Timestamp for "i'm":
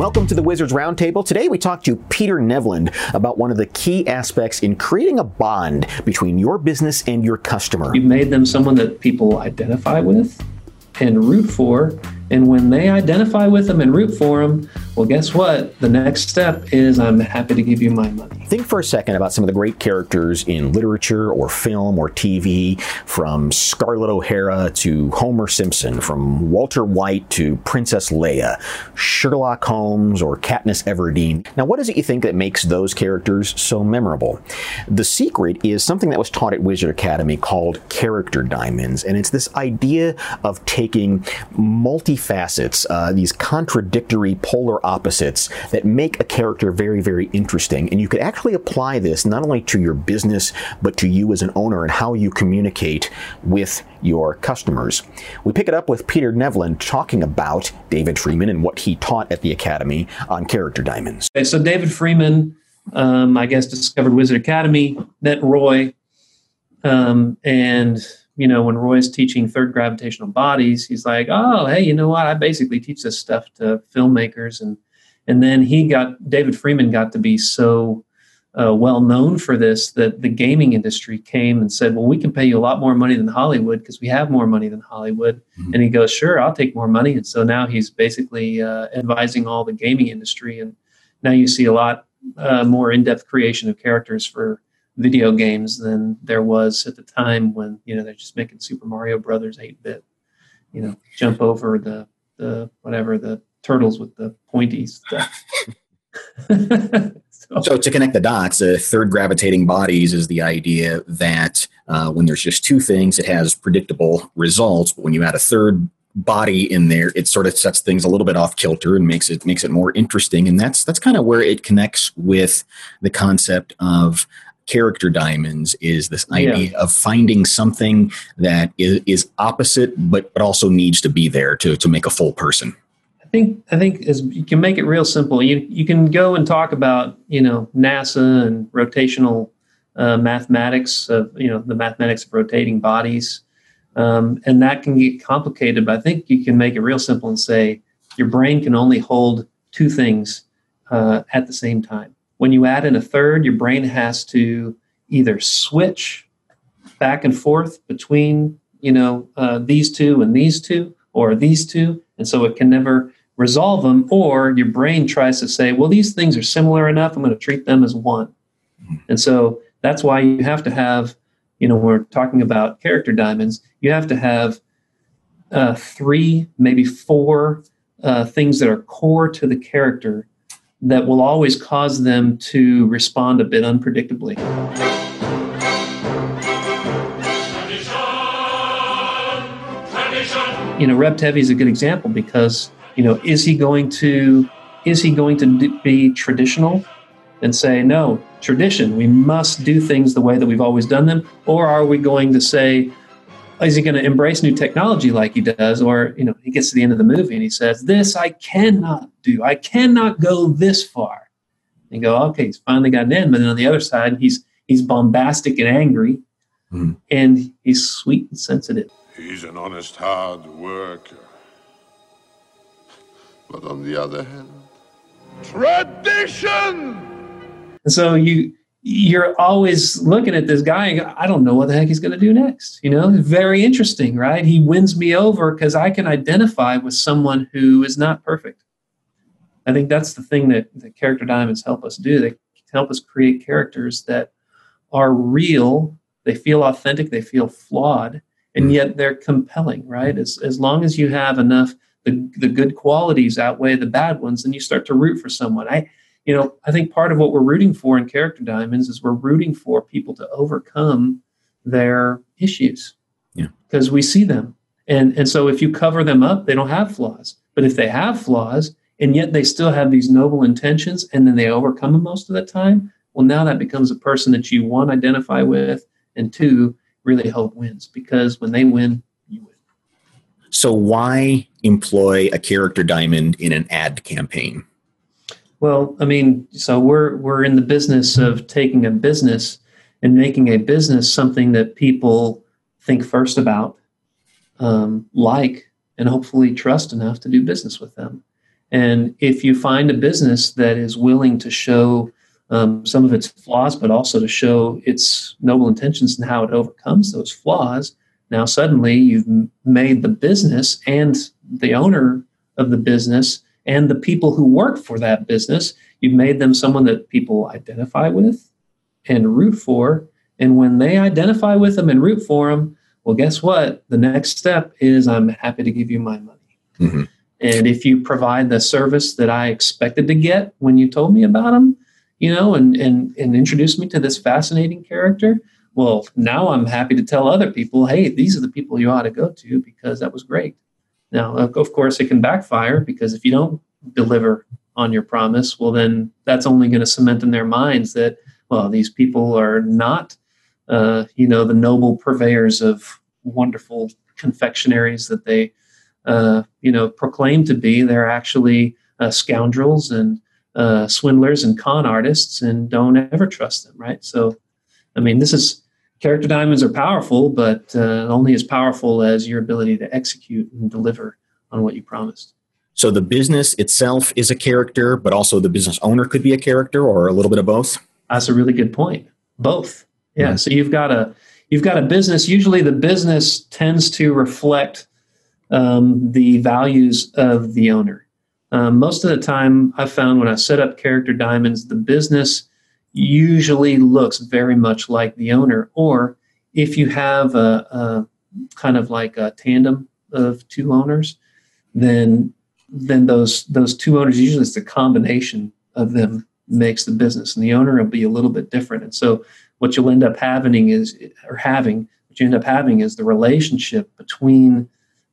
16.98-17.18, 167.14-167.22, 325.08-325.28, 336.48-336.66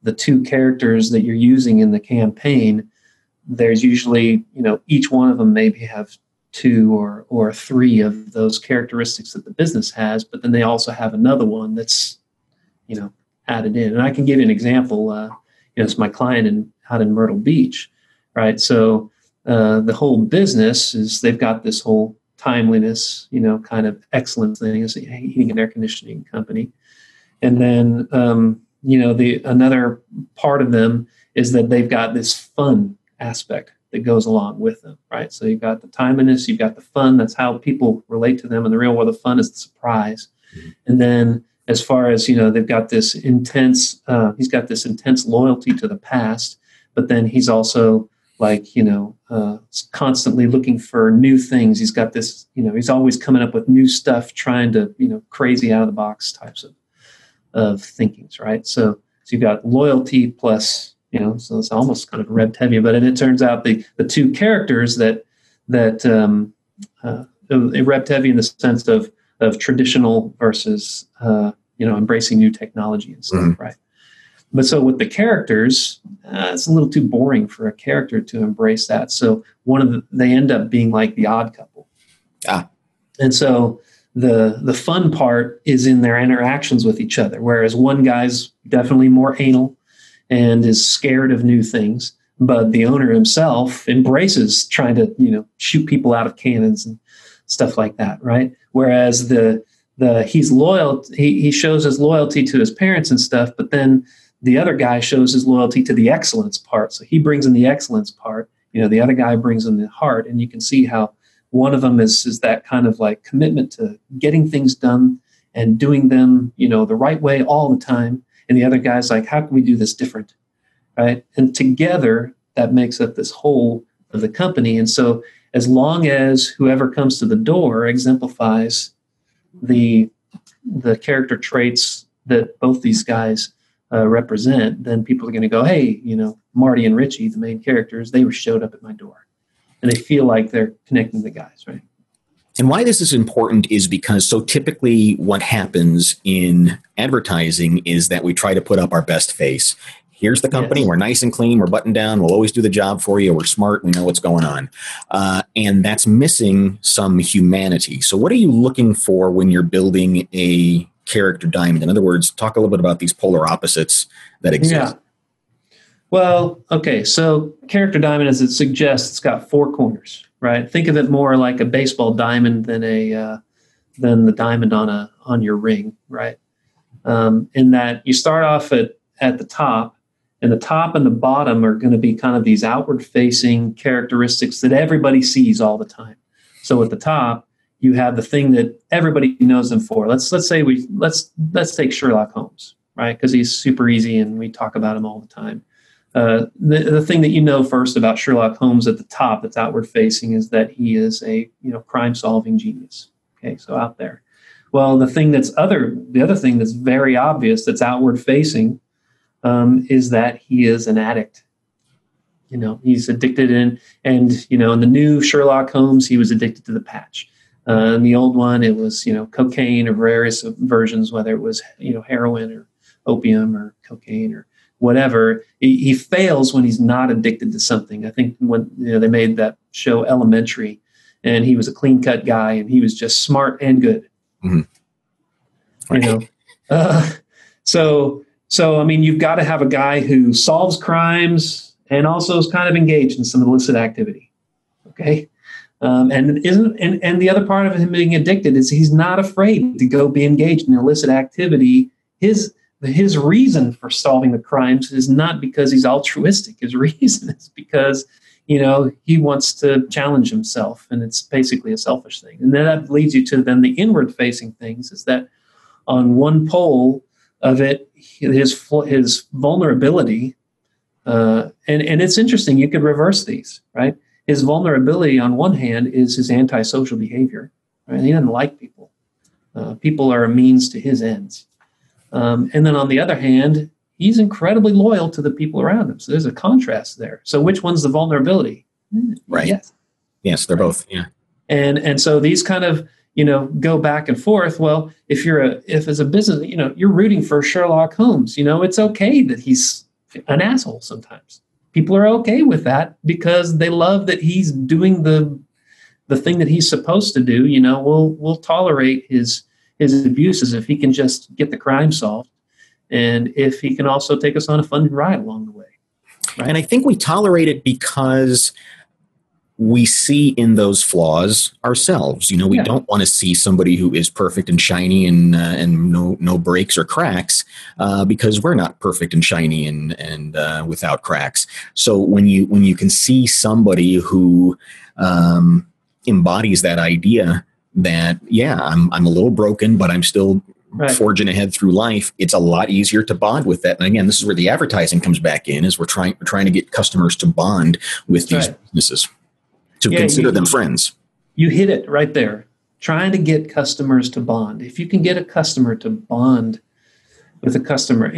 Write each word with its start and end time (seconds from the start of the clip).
the 0.08 0.14
two 0.14 0.42
characters 0.42 1.12
that 1.12 1.24
you're 1.24 1.36
using 1.36 1.80
in 1.80 1.92
the 1.92 2.00
campaign, 2.00 2.90
there's 3.46 3.84
usually, 3.84 4.46
you 4.54 4.62
know, 4.62 4.80
each 4.88 5.12
one 5.12 5.30
of 5.30 5.38
them 5.38 5.52
maybe 5.52 5.80
have 5.80 6.18
two 6.54 6.98
or 6.98 7.26
or 7.28 7.52
three 7.52 8.00
of 8.00 8.32
those 8.32 8.58
characteristics 8.58 9.34
that 9.34 9.44
the 9.44 9.52
business 9.52 9.92
has, 9.92 10.24
but 10.24 10.42
then 10.42 10.54
they 10.54 10.64
also 10.64 10.94
have 10.94 11.14
another 11.14 11.44
one 11.44 11.76
that's, 11.76 12.20
you 12.88 12.96
know, 12.96 13.12
added 13.50 13.76
in. 13.76 13.92
And 13.92 14.02
I 14.02 14.12
can 14.12 14.24
give 14.24 14.38
you 14.38 14.44
an 14.44 14.50
example. 14.50 15.10
Uh, 15.10 15.28
you 15.76 15.84
know, 15.84 15.84
it's 15.84 15.98
my 15.98 16.08
client 16.08 16.48
in 16.48 16.72
out 16.90 17.02
in 17.02 17.14
Myrtle 17.14 17.36
Beach, 17.36 17.92
right? 18.34 18.62
So 18.62 19.12
uh, 19.46 19.82
the 19.82 19.94
whole 19.94 20.20
business 20.20 20.96
is 20.96 21.20
they've 21.20 21.38
got 21.38 21.64
this 21.64 21.82
whole 21.82 22.16
timeliness, 22.38 23.28
you 23.30 23.42
know, 23.42 23.60
kind 23.60 23.86
of 23.86 24.08
excellence 24.14 24.60
thing. 24.60 24.84
It's 24.84 24.96
a 24.96 25.02
heating 25.02 25.52
and 25.52 25.60
air 25.60 25.68
conditioning 25.68 26.24
company, 26.32 26.72
and 27.42 27.60
then 27.60 28.08
um, 28.14 28.62
you 28.88 28.98
know 28.98 29.14
the 29.14 29.44
another 29.44 30.02
part 30.36 30.62
of 30.62 30.72
them 30.72 31.08
is 31.36 31.52
that 31.52 31.70
they've 31.70 31.90
got 31.90 32.14
this 32.14 32.34
fun 32.34 32.98
aspect 33.20 33.74
that 33.92 34.00
goes 34.00 34.26
along 34.26 34.60
with 34.60 34.82
them 34.82 34.98
right 35.12 35.34
so 35.34 35.46
you've 35.46 35.60
got 35.60 35.82
the 35.82 35.88
timeliness 35.88 36.48
you've 36.48 36.58
got 36.58 36.76
the 36.76 36.82
fun 36.82 37.18
that's 37.18 37.34
how 37.34 37.58
people 37.58 38.04
relate 38.08 38.40
to 38.40 38.48
them 38.48 38.66
in 38.66 38.72
the 38.72 38.78
real 38.78 38.96
world 38.96 39.10
the 39.10 39.14
fun 39.14 39.40
is 39.40 39.52
the 39.52 39.58
surprise 39.58 40.30
mm-hmm. 40.56 40.70
and 40.88 41.02
then 41.02 41.44
as 41.68 41.84
far 41.84 42.10
as 42.10 42.30
you 42.30 42.36
know 42.36 42.50
they've 42.50 42.66
got 42.68 42.88
this 42.88 43.14
intense 43.14 44.02
uh, 44.08 44.32
he's 44.38 44.48
got 44.48 44.68
this 44.68 44.86
intense 44.86 45.26
loyalty 45.26 45.74
to 45.74 45.88
the 45.88 45.98
past 45.98 46.58
but 46.94 47.10
then 47.10 47.26
he's 47.26 47.50
also 47.50 48.10
like 48.40 48.74
you 48.74 48.84
know 48.84 49.14
uh, 49.30 49.58
constantly 49.92 50.48
looking 50.48 50.80
for 50.80 51.12
new 51.12 51.38
things 51.38 51.78
he's 51.78 51.92
got 51.92 52.14
this 52.14 52.46
you 52.56 52.64
know 52.64 52.74
he's 52.74 52.90
always 52.90 53.18
coming 53.18 53.42
up 53.42 53.54
with 53.54 53.68
new 53.68 53.88
stuff 53.88 54.34
trying 54.34 54.72
to 54.72 54.96
you 54.98 55.10
know 55.10 55.22
crazy 55.30 55.74
out 55.74 55.82
of 55.82 55.88
the 55.90 55.92
box 55.92 56.32
types 56.32 56.64
of 56.64 56.74
of 57.54 57.82
thinkings, 57.82 58.40
right? 58.40 58.66
So, 58.66 58.94
so 58.94 59.00
you've 59.32 59.42
got 59.42 59.66
loyalty 59.66 60.32
plus, 60.32 60.96
you 61.12 61.20
know, 61.20 61.38
so 61.38 61.60
it's 61.60 61.72
almost 61.72 62.10
kind 62.12 62.22
of 62.22 62.30
Reb 62.30 62.54
Tevye, 62.56 62.84
but 62.84 62.96
it 62.96 63.18
turns 63.18 63.42
out 63.42 63.64
the 63.64 63.84
the 63.98 64.04
two 64.04 64.32
characters 64.32 64.98
that 64.98 65.26
that 65.68 66.06
um, 66.06 66.54
uh, 67.04 67.26
Reb 67.50 68.06
Tevye 68.06 68.30
in 68.30 68.36
the 68.36 68.44
sense 68.44 68.88
of 68.88 69.12
of 69.40 69.60
traditional 69.60 70.34
versus 70.40 71.08
uh, 71.22 71.52
you 71.78 71.86
know 71.86 71.98
embracing 71.98 72.40
new 72.40 72.52
technology 72.52 73.14
and 73.14 73.24
stuff, 73.24 73.42
mm-hmm. 73.42 73.62
right? 73.62 73.76
But 74.54 74.66
so 74.66 74.82
with 74.82 74.98
the 74.98 75.06
characters, 75.06 76.00
uh, 76.26 76.52
it's 76.54 76.68
a 76.68 76.72
little 76.72 76.90
too 76.90 77.06
boring 77.06 77.48
for 77.48 77.68
a 77.68 77.74
character 77.74 78.22
to 78.22 78.44
embrace 78.44 78.88
that. 78.88 79.12
So 79.12 79.44
one 79.66 79.82
of 79.82 79.92
the, 79.92 80.04
they 80.12 80.32
end 80.32 80.52
up 80.52 80.70
being 80.70 80.90
like 80.90 81.16
the 81.16 81.28
odd 81.28 81.54
couple. 81.54 81.88
Ah. 82.48 82.70
And 83.20 83.34
so 83.34 83.82
the 84.18 84.60
the 84.64 84.74
fun 84.74 85.12
part 85.12 85.62
is 85.66 85.86
in 85.86 86.02
their 86.02 86.20
interactions 86.20 86.86
with 86.86 87.00
each 87.00 87.20
other 87.20 87.42
whereas 87.42 87.76
one 87.76 88.02
guy's 88.02 88.50
definitely 88.68 89.10
more 89.10 89.36
anal 89.40 89.78
and 90.30 90.66
is 90.66 90.86
scared 90.86 91.32
of 91.32 91.44
new 91.44 91.62
things 91.62 92.14
but 92.40 92.72
the 92.72 92.86
owner 92.86 93.12
himself 93.12 93.88
embraces 93.88 94.66
trying 94.68 94.96
to 94.96 95.14
you 95.18 95.32
know 95.32 95.46
shoot 95.58 95.86
people 95.86 96.14
out 96.14 96.28
of 96.28 96.36
cannons 96.36 96.86
and 96.86 97.00
stuff 97.46 97.78
like 97.78 97.98
that 97.98 98.24
right? 98.24 98.54
Whereas 98.72 99.30
the 99.30 99.64
the 99.98 100.24
he's 100.24 100.52
loyal 100.52 101.04
he, 101.16 101.42
he 101.42 101.52
shows 101.52 101.84
his 101.84 102.00
loyalty 102.00 102.44
to 102.44 102.60
his 102.60 102.72
parents 102.72 103.10
and 103.10 103.20
stuff 103.20 103.50
but 103.58 103.72
then 103.72 104.06
the 104.42 104.58
other 104.58 104.76
guy 104.76 105.00
shows 105.00 105.34
his 105.34 105.48
loyalty 105.48 105.82
to 105.84 105.94
the 105.94 106.10
excellence 106.10 106.60
part. 106.60 106.94
So 106.94 107.04
he 107.04 107.18
brings 107.18 107.48
in 107.48 107.54
the 107.54 107.66
excellence 107.66 108.12
part 108.12 108.50
you 108.74 108.82
know 108.82 108.88
the 108.88 109.00
other 109.00 109.14
guy 109.14 109.36
brings 109.36 109.66
in 109.66 109.78
the 109.78 109.88
heart 109.88 110.28
and 110.28 110.40
you 110.40 110.48
can 110.48 110.62
see 110.62 110.86
how 110.86 111.14
one 111.58 111.74
of 111.74 111.82
them 111.82 112.00
is 112.00 112.26
is 112.26 112.40
that 112.42 112.66
kind 112.66 112.86
of 112.86 113.00
like 113.00 113.24
commitment 113.24 113.72
to 113.74 114.00
getting 114.20 114.50
things 114.50 114.76
done 114.76 115.20
and 115.54 115.80
doing 115.80 116.10
them, 116.10 116.54
you 116.56 116.70
know, 116.70 116.86
the 116.86 116.96
right 116.96 117.22
way 117.22 117.44
all 117.44 117.70
the 117.70 117.84
time. 117.84 118.24
And 118.48 118.58
the 118.58 118.64
other 118.64 118.78
guy's 118.78 119.10
like, 119.10 119.26
how 119.26 119.42
can 119.42 119.54
we 119.54 119.62
do 119.62 119.76
this 119.76 119.94
different? 119.94 120.36
Right. 120.98 121.26
And 121.36 121.56
together 121.56 122.34
that 122.56 122.74
makes 122.74 123.02
up 123.02 123.16
this 123.16 123.32
whole 123.32 123.84
of 124.12 124.22
the 124.22 124.30
company. 124.30 124.78
And 124.78 124.90
so 124.90 125.24
as 125.54 125.68
long 125.68 126.08
as 126.08 126.48
whoever 126.48 126.90
comes 126.90 127.20
to 127.20 127.26
the 127.26 127.36
door 127.36 127.88
exemplifies 127.88 128.92
the 129.62 130.10
the 130.64 130.98
character 130.98 131.38
traits 131.38 132.06
that 132.26 132.60
both 132.60 132.82
these 132.82 133.04
guys 133.04 133.54
uh, 133.92 134.08
represent, 134.08 134.84
then 134.84 135.04
people 135.04 135.28
are 135.28 135.32
going 135.32 135.42
to 135.42 135.48
go, 135.48 135.64
hey, 135.64 136.02
you 136.04 136.16
know, 136.16 136.38
Marty 136.54 136.86
and 136.86 136.96
Richie, 136.96 137.30
the 137.30 137.38
main 137.38 137.64
characters, 137.64 138.12
they 138.12 138.26
were 138.26 138.34
showed 138.34 138.64
up 138.64 138.74
at 138.74 138.84
my 138.84 138.92
door 138.92 139.27
and 139.82 139.92
they 139.92 140.00
feel 140.00 140.26
like 140.26 140.52
they're 140.52 140.74
connecting 140.88 141.24
the 141.24 141.30
guys, 141.30 141.66
right? 141.68 141.82
And 142.60 142.70
why 142.70 142.84
this 142.84 143.02
is 143.02 143.14
important 143.14 143.70
is 143.72 143.88
because 143.88 144.28
so 144.28 144.42
typically 144.42 145.14
what 145.14 145.44
happens 145.44 146.20
in 146.24 146.80
advertising 146.98 147.82
is 147.86 148.10
that 148.10 148.24
we 148.24 148.34
try 148.34 148.54
to 148.54 148.62
put 148.62 148.80
up 148.80 148.94
our 148.94 149.04
best 149.04 149.32
face. 149.32 149.76
Here's 150.10 150.42
the 150.42 150.50
company. 150.50 150.82
Yes. 150.82 150.88
We're 150.88 150.96
nice 150.96 151.22
and 151.22 151.32
clean. 151.32 151.60
We're 151.60 151.68
buttoned 151.68 151.94
down. 151.94 152.22
We'll 152.22 152.34
always 152.34 152.52
do 152.52 152.64
the 152.64 152.70
job 152.70 153.02
for 153.02 153.20
you. 153.20 153.36
We're 153.36 153.44
smart. 153.44 153.84
We 153.84 153.92
know 153.92 154.04
what's 154.04 154.20
going 154.20 154.44
on. 154.44 154.72
Uh, 155.12 155.44
and 155.56 155.86
that's 155.86 156.08
missing 156.08 156.80
some 156.82 157.20
humanity. 157.20 158.02
So, 158.02 158.18
what 158.18 158.32
are 158.32 158.36
you 158.36 158.52
looking 158.52 158.96
for 158.96 159.30
when 159.30 159.52
you're 159.52 159.62
building 159.62 160.28
a 160.34 160.90
character 161.06 161.46
diamond? 161.46 161.84
In 161.84 161.90
other 161.92 162.02
words, 162.02 162.32
talk 162.32 162.56
a 162.56 162.60
little 162.60 162.72
bit 162.72 162.80
about 162.80 162.98
these 162.98 163.14
polar 163.14 163.48
opposites 163.48 164.08
that 164.42 164.56
exist. 164.56 164.96
Yeah. 164.96 165.00
Well, 166.10 166.64
okay. 166.72 167.04
So 167.04 167.54
character 167.68 168.00
diamond, 168.00 168.30
as 168.30 168.42
it 168.42 168.52
suggests, 168.52 169.10
it's 169.10 169.20
got 169.20 169.50
four 169.50 169.74
corners, 169.74 170.26
right? 170.40 170.70
Think 170.70 170.88
of 170.88 170.96
it 170.96 171.10
more 171.10 171.36
like 171.36 171.60
a 171.60 171.66
baseball 171.66 172.14
diamond 172.14 172.66
than 172.66 172.84
a 172.84 173.14
uh, 173.14 173.38
than 173.98 174.26
the 174.26 174.32
diamond 174.32 174.72
on 174.74 174.90
a 174.90 175.12
on 175.26 175.42
your 175.42 175.58
ring, 175.58 175.96
right? 176.08 176.38
Um, 177.04 177.50
in 177.54 177.72
that 177.72 178.02
you 178.06 178.14
start 178.14 178.44
off 178.46 178.72
at 178.72 178.92
at 179.20 179.38
the 179.38 179.46
top, 179.46 179.98
And 180.42 180.52
the 180.52 180.58
top 180.58 180.94
and 180.96 181.06
the 181.06 181.12
bottom 181.12 181.66
are 181.66 181.74
going 181.74 181.92
to 181.92 181.98
be 181.98 182.14
kind 182.14 182.36
of 182.36 182.44
these 182.44 182.64
outward 182.64 183.04
facing 183.04 183.74
characteristics 183.74 184.62
that 184.62 184.72
everybody 184.72 185.22
sees 185.24 185.60
all 185.60 185.78
the 185.78 185.86
time. 185.86 186.16
So 186.62 186.84
at 186.84 186.90
the 186.92 186.96
top, 186.98 187.48
you 187.80 187.94
have 187.94 188.16
the 188.16 188.22
thing 188.22 188.52
that 188.52 188.80
everybody 188.92 189.36
knows 189.40 189.70
them 189.70 189.80
for. 189.80 190.08
Let's 190.08 190.32
let's 190.32 190.48
say 190.48 190.64
we 190.64 190.88
let's 190.94 191.32
let's 191.54 191.76
take 191.76 191.92
Sherlock 191.92 192.32
Holmes, 192.32 192.76
right? 192.96 193.18
Because 193.18 193.32
he's 193.32 193.58
super 193.58 193.90
easy 193.90 194.20
and 194.20 194.38
we 194.38 194.50
talk 194.50 194.76
about 194.76 194.96
him 194.98 195.06
all 195.06 195.20
the 195.20 195.28
time. 195.28 195.64
Uh, 196.18 196.48
the, 196.60 196.80
the 196.80 197.06
thing 197.06 197.22
that 197.22 197.30
you 197.30 197.40
know 197.40 197.64
first 197.64 197.96
about 197.96 198.18
Sherlock 198.18 198.58
Holmes 198.58 198.88
at 198.88 198.98
the 198.98 199.04
top 199.04 199.44
that's 199.44 199.56
outward 199.56 199.88
facing 199.88 200.34
is 200.34 200.50
that 200.50 200.72
he 200.72 200.96
is 200.96 201.22
a 201.22 201.48
you 201.62 201.72
know 201.72 201.82
crime 201.82 202.16
solving 202.16 202.58
genius. 202.58 203.12
Okay, 203.38 203.56
so 203.56 203.76
out 203.76 204.00
there. 204.00 204.24
Well, 204.72 204.98
the 204.98 205.06
thing 205.06 205.30
that's 205.30 205.56
other 205.58 205.96
the 206.10 206.24
other 206.24 206.36
thing 206.36 206.58
that's 206.58 206.72
very 206.72 207.16
obvious 207.16 207.66
that's 207.66 207.84
outward 207.84 208.20
facing 208.20 208.80
um, 209.44 209.86
is 209.92 210.10
that 210.10 210.38
he 210.38 210.66
is 210.66 210.88
an 210.88 210.98
addict. 210.98 211.44
You 212.50 212.58
know, 212.58 212.80
he's 212.84 213.10
addicted 213.10 213.52
in, 213.52 213.80
and 214.04 214.50
you 214.50 214.58
know, 214.58 214.72
in 214.72 214.80
the 214.80 214.88
new 214.88 215.22
Sherlock 215.22 215.70
Holmes, 215.70 216.08
he 216.08 216.18
was 216.18 216.32
addicted 216.32 216.66
to 216.66 216.72
the 216.72 216.82
patch. 216.82 217.30
Uh, 217.68 217.94
in 217.94 218.02
the 218.02 218.16
old 218.16 218.36
one, 218.36 218.64
it 218.64 218.76
was 218.76 219.06
you 219.06 219.14
know 219.14 219.28
cocaine 219.28 219.88
or 219.88 219.94
various 219.94 220.42
versions, 220.42 221.12
whether 221.12 221.36
it 221.36 221.42
was 221.42 221.62
you 221.78 221.94
know 221.94 222.02
heroin 222.02 222.52
or 222.52 222.68
opium 223.06 223.56
or 223.56 223.76
cocaine 223.88 224.34
or 224.34 224.48
whatever. 224.80 225.46
He, 225.60 225.78
he 225.78 225.94
fails 225.94 226.54
when 226.54 226.64
he's 226.64 226.80
not 226.80 227.12
addicted 227.12 227.52
to 227.52 227.60
something. 227.60 228.06
I 228.06 228.12
think 228.12 228.36
when 228.40 228.70
you 228.78 228.94
know 228.94 229.00
they 229.00 229.08
made 229.08 229.38
that 229.38 229.58
show 229.72 230.06
Elementary, 230.06 230.80
and 231.24 231.46
he 231.46 231.56
was 231.56 231.68
a 231.68 231.74
clean 231.74 232.02
cut 232.02 232.26
guy, 232.26 232.54
and 232.54 232.70
he 232.70 232.82
was 232.82 232.94
just 232.94 233.22
smart 233.22 233.62
and 233.62 233.82
good. 233.82 234.10
Mm-hmm. 234.44 234.62
Right. 235.90 236.04
You 236.04 236.10
know, 236.10 236.22
uh, 236.70 237.12
so 237.64 238.26
so, 238.50 238.80
I 238.80 238.84
mean, 238.84 239.04
you've 239.04 239.20
got 239.20 239.36
to 239.36 239.44
have 239.44 239.62
a 239.62 239.66
guy 239.66 240.00
who 240.00 240.34
solves 240.34 240.82
crimes 240.82 241.74
and 241.90 242.08
also 242.08 242.38
is 242.38 242.48
kind 242.48 242.70
of 242.70 242.76
engaged 242.76 243.18
in 243.18 243.26
some 243.26 243.42
illicit 243.42 243.76
activity. 243.76 244.32
Okay. 244.90 245.30
Um, 245.82 246.12
and 246.12 246.44
isn't 246.44 246.76
and, 246.80 247.04
and 247.04 247.22
the 247.22 247.30
other 247.30 247.46
part 247.46 247.68
of 247.68 247.76
him 247.76 247.92
being 247.92 248.16
addicted 248.16 248.58
is 248.58 248.70
he's 248.70 248.92
not 248.92 249.20
afraid 249.20 249.78
to 249.78 249.86
go 249.86 250.10
be 250.10 250.26
engaged 250.26 250.68
in 250.68 250.74
illicit 250.74 251.10
activity. 251.10 251.92
His 252.20 252.54
his 252.82 253.18
reason 253.18 253.74
for 253.74 253.90
solving 253.90 254.32
the 254.32 254.40
crimes 254.40 254.92
is 254.92 255.10
not 255.10 255.42
because 255.42 255.72
he's 255.72 255.86
altruistic. 255.86 256.58
His 256.60 256.76
reason 256.76 257.30
is 257.30 257.50
because 257.56 258.06
you 258.46 258.62
know 258.62 258.92
he 259.04 259.18
wants 259.18 259.54
to 259.56 259.88
challenge 259.90 260.30
himself, 260.30 260.88
and 260.90 261.02
it's 261.04 261.22
basically 261.22 261.74
a 261.74 261.78
selfish 261.78 262.22
thing. 262.22 262.38
And 262.42 262.54
then 262.54 262.66
that 262.66 262.90
leads 262.90 263.14
you 263.14 263.26
to 263.28 263.42
then 263.42 263.62
the 263.62 263.74
inward 263.74 264.14
facing 264.16 264.54
things. 264.54 264.92
Is 264.92 265.06
that 265.06 265.28
on 265.88 266.16
one 266.16 266.48
pole 266.48 267.04
of 267.42 267.62
it, 267.62 267.90
his 267.96 268.70
his 268.86 269.26
vulnerability, 269.34 270.36
uh, 271.06 271.50
and 271.68 271.82
and 271.82 272.02
it's 272.02 272.18
interesting. 272.18 272.58
You 272.58 272.70
could 272.70 272.84
reverse 272.84 273.26
these, 273.26 273.62
right? 273.74 273.96
His 274.28 274.44
vulnerability 274.44 275.20
on 275.20 275.38
one 275.38 275.56
hand 275.56 275.88
is 275.88 276.18
his 276.18 276.30
antisocial 276.30 276.98
behavior. 276.98 277.52
Right? 277.88 278.02
He 278.02 278.12
doesn't 278.12 278.28
like 278.28 278.60
people. 278.60 278.92
Uh, 279.56 279.76
people 279.76 280.12
are 280.12 280.26
a 280.26 280.30
means 280.30 280.70
to 280.70 280.80
his 280.80 281.02
ends. 281.02 281.48
Um, 282.12 282.50
and 282.54 282.66
then 282.66 282.76
on 282.76 282.88
the 282.88 283.00
other 283.00 283.16
hand, 283.16 283.70
he's 283.98 284.20
incredibly 284.20 284.74
loyal 284.74 285.10
to 285.10 285.22
the 285.22 285.32
people 285.32 285.62
around 285.62 285.90
him. 285.90 286.00
So 286.00 286.12
there's 286.12 286.26
a 286.26 286.32
contrast 286.32 286.98
there. 287.00 287.22
So 287.24 287.42
which 287.42 287.64
one's 287.64 287.84
the 287.84 287.90
vulnerability? 287.90 288.66
Right. 289.28 289.48
Yes. 289.48 289.74
Yes, 290.24 290.46
they're 290.46 290.58
right. 290.58 290.64
both. 290.64 290.86
Yeah. 290.90 291.06
And 291.50 291.78
and 291.78 292.02
so 292.02 292.20
these 292.20 292.44
kind 292.44 292.64
of 292.64 292.88
you 293.18 293.26
know 293.26 293.48
go 293.60 293.78
back 293.78 294.08
and 294.08 294.22
forth 294.22 294.60
well 294.60 294.92
if 295.10 295.26
you're 295.26 295.42
a 295.42 295.62
if 295.68 295.88
as 295.88 296.00
a 296.00 296.06
business 296.06 296.46
you 296.46 296.56
know 296.56 296.74
you're 296.78 296.92
rooting 296.92 297.22
for 297.22 297.42
sherlock 297.42 297.94
holmes 297.96 298.38
you 298.38 298.44
know 298.44 298.62
it's 298.62 298.80
okay 298.80 299.24
that 299.24 299.40
he's 299.40 299.86
an 300.28 300.40
asshole 300.40 300.80
sometimes 300.82 301.42
people 301.74 301.98
are 301.98 302.08
okay 302.08 302.44
with 302.44 302.64
that 302.64 302.96
because 303.06 303.58
they 303.58 303.70
love 303.70 304.06
that 304.06 304.22
he's 304.22 304.52
doing 304.52 305.04
the 305.04 305.38
the 306.08 306.16
thing 306.16 306.38
that 306.38 306.48
he's 306.48 306.70
supposed 306.70 307.14
to 307.14 307.20
do 307.20 307.48
you 307.48 307.60
know 307.60 307.82
we'll 307.82 308.12
we'll 308.12 308.38
tolerate 308.38 309.06
his 309.10 309.44
his 309.80 310.06
abuses 310.06 310.54
if 310.54 310.66
he 310.66 310.78
can 310.78 310.92
just 310.92 311.36
get 311.36 311.52
the 311.52 311.58
crime 311.58 311.92
solved 311.92 312.30
and 312.90 313.34
if 313.36 313.60
he 313.60 313.76
can 313.76 313.86
also 313.86 314.18
take 314.18 314.36
us 314.36 314.48
on 314.48 314.60
a 314.60 314.64
fun 314.64 314.90
ride 314.90 315.20
along 315.20 315.46
the 315.46 315.52
way 315.52 315.66
right? 316.38 316.48
and 316.48 316.58
i 316.58 316.62
think 316.62 316.86
we 316.86 316.96
tolerate 316.96 317.48
it 317.48 317.64
because 317.64 318.52
we 319.58 319.86
see 319.86 320.30
in 320.30 320.56
those 320.56 320.84
flaws 320.84 321.54
ourselves. 321.66 322.30
You 322.30 322.38
know, 322.38 322.48
we 322.48 322.58
yeah. 322.58 322.64
don't 322.64 322.88
want 322.88 323.02
to 323.02 323.08
see 323.08 323.34
somebody 323.34 323.76
who 323.76 323.94
is 323.94 324.10
perfect 324.10 324.50
and 324.50 324.62
shiny 324.62 325.06
and 325.08 325.36
uh, 325.36 325.40
and 325.40 325.92
no 325.92 326.16
no 326.20 326.38
breaks 326.38 326.78
or 326.78 326.84
cracks 326.84 327.44
uh, 327.80 328.06
because 328.06 328.42
we're 328.42 328.56
not 328.56 328.80
perfect 328.80 329.14
and 329.14 329.26
shiny 329.26 329.68
and 329.68 330.00
and 330.00 330.36
uh, 330.36 330.64
without 330.68 331.02
cracks. 331.02 331.48
So 331.74 331.98
when 331.98 332.28
you 332.28 332.46
when 332.46 332.64
you 332.64 332.76
can 332.76 332.90
see 332.90 333.26
somebody 333.26 333.96
who 333.96 334.58
um, 334.98 335.68
embodies 336.06 336.62
that 336.62 336.78
idea 336.78 337.44
that 337.78 338.20
yeah, 338.28 338.60
I'm 338.62 338.92
I'm 338.92 339.06
a 339.06 339.10
little 339.10 339.32
broken, 339.32 339.78
but 339.78 339.90
I'm 339.90 340.04
still 340.04 340.44
Right. 340.70 340.92
forging 340.92 341.30
ahead 341.30 341.54
through 341.54 341.72
life, 341.72 342.12
it's 342.18 342.34
a 342.34 342.40
lot 342.40 342.70
easier 342.70 343.02
to 343.02 343.16
bond 343.16 343.46
with 343.46 343.62
that. 343.62 343.78
And 343.78 343.88
again, 343.88 344.06
this 344.06 344.20
is 344.20 344.26
where 344.26 344.36
the 344.36 344.50
advertising 344.50 345.00
comes 345.00 345.18
back 345.18 345.48
in, 345.48 345.64
is 345.64 345.80
we're 345.80 345.86
trying 345.86 346.18
we're 346.20 346.28
trying 346.28 346.44
to 346.44 346.52
get 346.52 346.72
customers 346.72 347.16
to 347.16 347.26
bond 347.26 347.78
with 348.08 348.28
these 348.28 348.50
right. 348.50 348.64
businesses 348.66 349.08
to 349.80 349.90
yeah, 349.90 350.00
consider 350.00 350.28
you, 350.28 350.34
them 350.34 350.46
friends. 350.46 350.94
You 351.36 351.50
hit 351.50 351.70
it 351.70 351.90
right 351.90 352.14
there. 352.14 352.48
Trying 352.82 353.14
to 353.14 353.18
get 353.18 353.50
customers 353.50 354.10
to 354.12 354.20
bond. 354.20 354.62
If 354.62 354.78
you 354.78 354.88
can 354.88 355.02
get 355.02 355.18
a 355.18 355.24
customer 355.24 355.74
to 355.78 355.90
bond 355.90 356.60
with 357.42 357.56
a 357.56 357.62
customer, 357.62 358.14